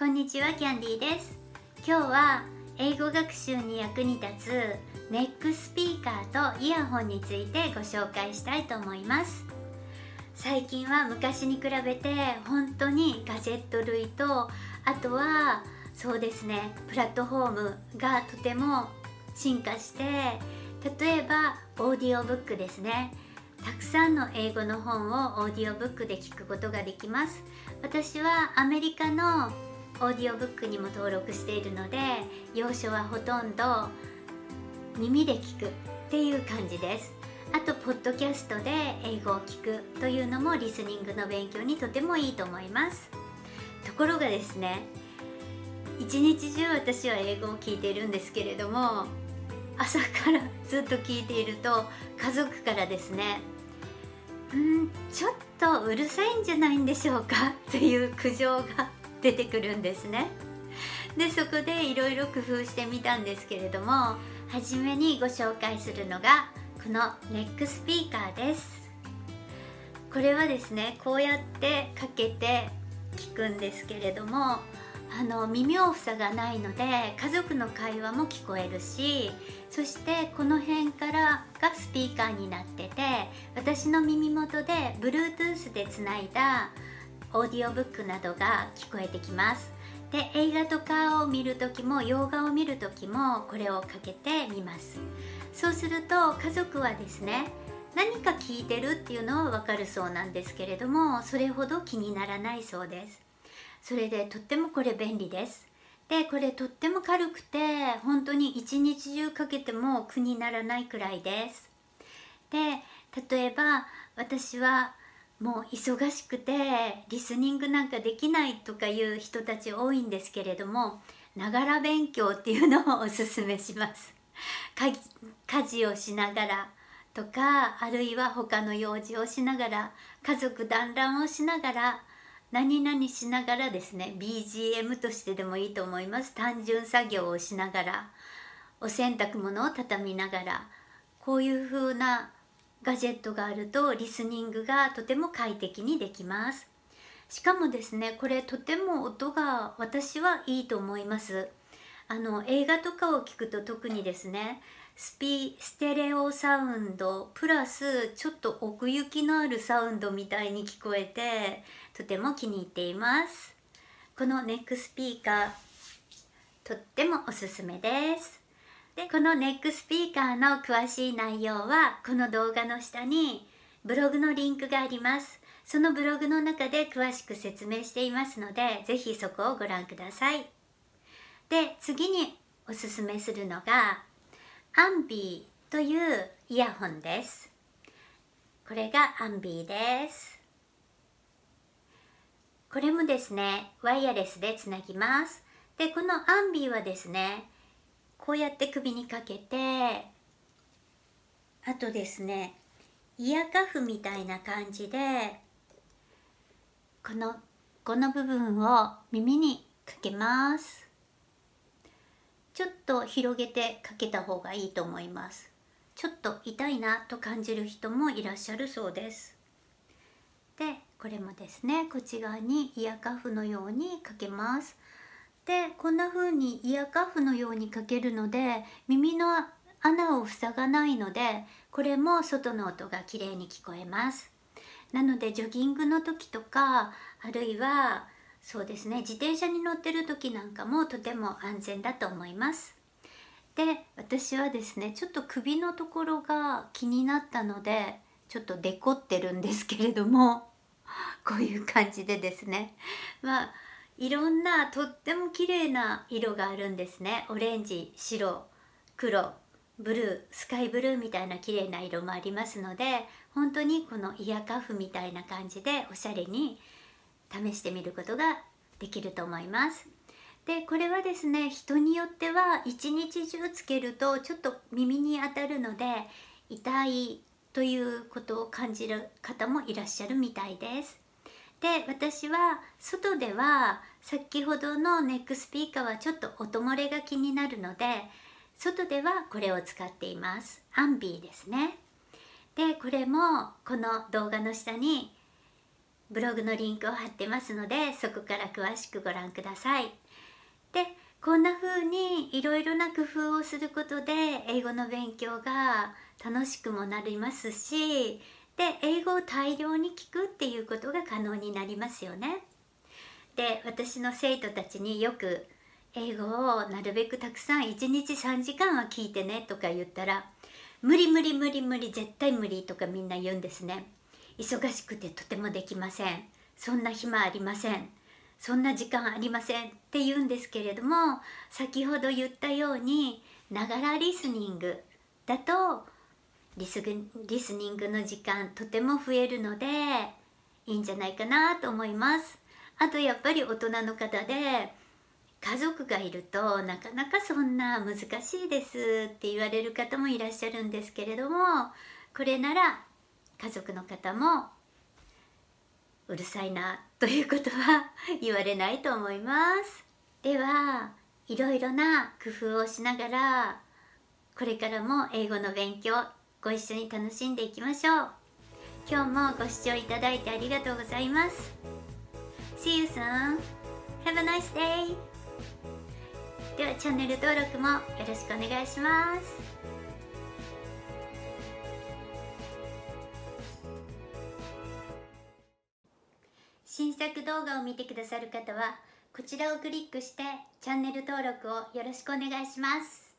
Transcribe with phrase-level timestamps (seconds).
[0.00, 1.38] こんにちはキャンディーです。
[1.86, 2.42] 今日は
[2.78, 4.50] 英語学習に役に立つ
[5.10, 9.44] ネックスピーカーとイヤホンについてご紹介したいと思います。
[10.34, 12.14] 最近は昔に比べて
[12.46, 14.50] 本当にガジェット類とあ
[15.02, 18.88] とはそうですねプラットフォームがとても
[19.34, 20.04] 進化して
[20.98, 23.12] 例えばオーディオブックですね。
[23.62, 27.44] たくさんの英語の本をオーディオブックで聞くことができます。
[27.82, 29.52] 私はアメリカの
[30.00, 31.98] オーディオブックにも登録しているので
[32.54, 33.88] 要所はほとんど
[34.98, 35.68] 耳で聞くっ
[36.10, 37.12] ていう感じです。
[37.52, 38.70] あとポッドキャストで
[39.04, 43.10] 英語を聞くというのもリスニングの勉強にとてもいいと思います。
[43.84, 44.82] ところがですね
[45.98, 49.04] 一日中私は英語を聞いているんですけれども
[49.76, 51.84] 朝からずっと聞いていると
[52.18, 53.40] 家族からですね
[54.54, 57.52] うんちょっとうるさいんじゃないんでしょうか？
[57.70, 58.90] という苦情が
[59.22, 60.28] 出てくるんですね。
[61.16, 64.16] でそこでいろいろ工夫してみたんですけれども
[64.48, 66.50] 初めにご紹介するのが
[66.82, 67.00] この
[67.32, 68.80] ネックスピーカーです。
[70.12, 72.68] これはですねこうやってかけて
[73.16, 74.58] 聞くんですけれども
[75.12, 76.84] あの耳を塞がないので
[77.16, 79.30] 家族の会話も聞こえるし
[79.70, 83.02] そしてこの辺からがスピーカーになってて
[83.54, 86.70] 私の耳元で Bluetooth でつないだ
[87.32, 89.70] オーディオブックなどが聞こえてきます。
[90.10, 94.98] で映画とかを見る時も洋画を見る時もこれをかけてみます。
[95.52, 97.44] そうすると家族はですね
[97.94, 103.20] 何か聞いてるっていうのはわかるそうなんですけれどもそれほど気にならないそうです。
[103.82, 105.66] それでとってもこれ便利です。
[106.08, 107.58] でこれとっても軽くて
[108.02, 111.70] 本当に一日中かけても苦にならないくらいです。
[112.50, 112.82] で
[113.30, 113.86] 例えば
[114.16, 114.94] 私は
[115.40, 116.52] もう忙しくて
[117.08, 121.00] リスニングなんかできないとかいう人たち多いんですけれども
[121.34, 124.14] ながら勉強っていうのをおすすめします。
[125.46, 126.68] 家事をしながら
[127.14, 129.92] とかあるいは他の用事をしながら
[130.22, 132.02] 家族団らんをしながら
[132.52, 136.34] 何々しながらですね BGM としてでもいいと思います。
[136.34, 138.10] 単純作業をしながら
[138.80, 140.66] お洗濯物を畳みながら
[141.18, 142.30] こういう風な
[142.82, 146.66] ガジェットがあるとリスニングがとても快適にできます。
[147.28, 151.48] しかもですねこれとても音が私はいいと思います。
[152.08, 154.60] あの映画とかを聞くと特にですね
[154.96, 161.62] スピステレオサウンドプラスちょっと奥行きのあるサウンドみたいに聞こえて
[161.96, 163.54] とても気に入っています。
[164.18, 165.48] このネックスピーカー
[166.64, 168.39] とってもおすすめです。
[169.00, 173.48] でこのネックスピーカーの詳しい内容はこの動画の下に
[173.82, 175.40] ブログのリンクがあります。
[175.64, 180.44] そのブログの中で詳しく説明していますので是非そこをご覧ください。
[181.48, 182.36] で次に
[182.68, 184.02] おすすめするのが
[184.76, 187.50] アンビーというイヤホンです。
[188.68, 190.38] これがアンビーです。
[192.70, 195.42] これもですねワイヤレスでつなぎます。
[195.78, 197.48] でこのアンビーはですね
[198.20, 199.56] こうやって首にかけて
[201.66, 202.54] あとですね
[203.18, 204.98] イヤカフみたいな感じで
[207.02, 207.34] この
[207.82, 210.86] この部分を耳にかけます。
[212.54, 215.50] ちょっと広げてかけた方がいいと思います。
[215.94, 219.36] ちょっと痛いなと感じる人もいらっしゃるそうです。
[220.58, 224.76] でこれもですねこっち側にイヤカフのようにかけます。
[225.50, 229.26] でこんな風にイヤカフのようにかけるので耳の
[229.82, 234.30] 穴を塞がないのでこれも外の音がきれいに聞こえます。
[234.92, 238.06] なのでジョギングの時とかあるいは
[238.40, 242.76] そうですね自転車に乗ってる時なんかもとても安全だと思います。
[243.56, 250.48] で私はですねちょっと首のところが気になったのでちょっとデコってるんですけれども
[251.24, 252.76] こういう感じでですね。
[253.20, 253.69] まあ
[254.00, 257.26] いろんなとっても綺麗な色があるんですね。
[257.28, 258.46] オレンジ白
[258.96, 259.32] 黒
[259.78, 262.84] ブルースカイブルーみたいな綺麗な色もありますので
[263.34, 266.58] 本当にこのイヤカフみたいな感じでおしゃれに
[267.30, 268.38] 試してみることが
[268.78, 269.86] できると思います。
[270.46, 275.84] でこれはですね人によっては一日中つけるとちょっと耳に当たるので
[276.48, 277.20] 痛い
[277.52, 280.98] ということを感じる方もいらっしゃるみたいです。
[281.60, 287.84] で私は外では先ほどのネックスピーカーはちょっと音漏れが気になるので
[288.56, 291.76] 外ではこれを使っていますアンビーですね
[292.56, 295.12] でこれもこの動画の下に
[296.10, 299.84] ブログのリンクを貼ってますのでそこから詳しくご覧ください。
[300.72, 300.84] で
[301.22, 304.12] こんな風にいろいろな工夫をすることで
[304.48, 305.94] 英語の勉強が
[306.24, 308.20] 楽しくもなりますし
[308.56, 312.42] で英語を大量に聞くっていうことが可能になりますよね。
[313.36, 315.46] で私の生徒たちによく
[315.94, 320.26] 英語をなるべくたくさん1日3時間は聞いてねとか言ったら
[320.82, 323.86] 無理無理無理無理絶対無理とかみんな言うんですね。
[324.38, 326.24] 忙しくてとてもできません。
[326.56, 327.90] そんな暇ありません。
[328.38, 334.80] そんな時間ありませんって言うんですけれども先ほど言ったようにながらリスニング
[335.26, 335.84] だと
[336.56, 339.66] リスリスニングの時間とても増えるので
[340.66, 342.38] いいんじゃないかなと思います。
[342.80, 344.72] あとやっぱり大人の方で
[345.42, 351.36] 家族がいるとなかなかそんな難しいですって言われる方もいらっしゃるんですけれども
[352.16, 352.80] これなら
[353.38, 354.46] 家族の方も
[356.08, 357.90] うるさいなということは
[358.20, 359.84] 言われないと思います。
[360.22, 360.90] では
[361.28, 363.60] いろいろな工夫をしながら
[364.36, 365.94] これからも英語の勉強
[366.42, 368.10] ご一緒に楽しんでいきましょう。
[368.88, 371.79] 今日もご視聴いただいてありがとうございます。
[372.60, 373.38] See you soon!
[374.04, 374.94] Have a nice day!
[376.58, 379.34] ではチャンネル登録もよろしくお願いします
[386.66, 388.76] 新作動画を見てくださる方は
[389.16, 390.22] こちらをクリックして
[390.60, 393.09] チャンネル登録をよろしくお願いします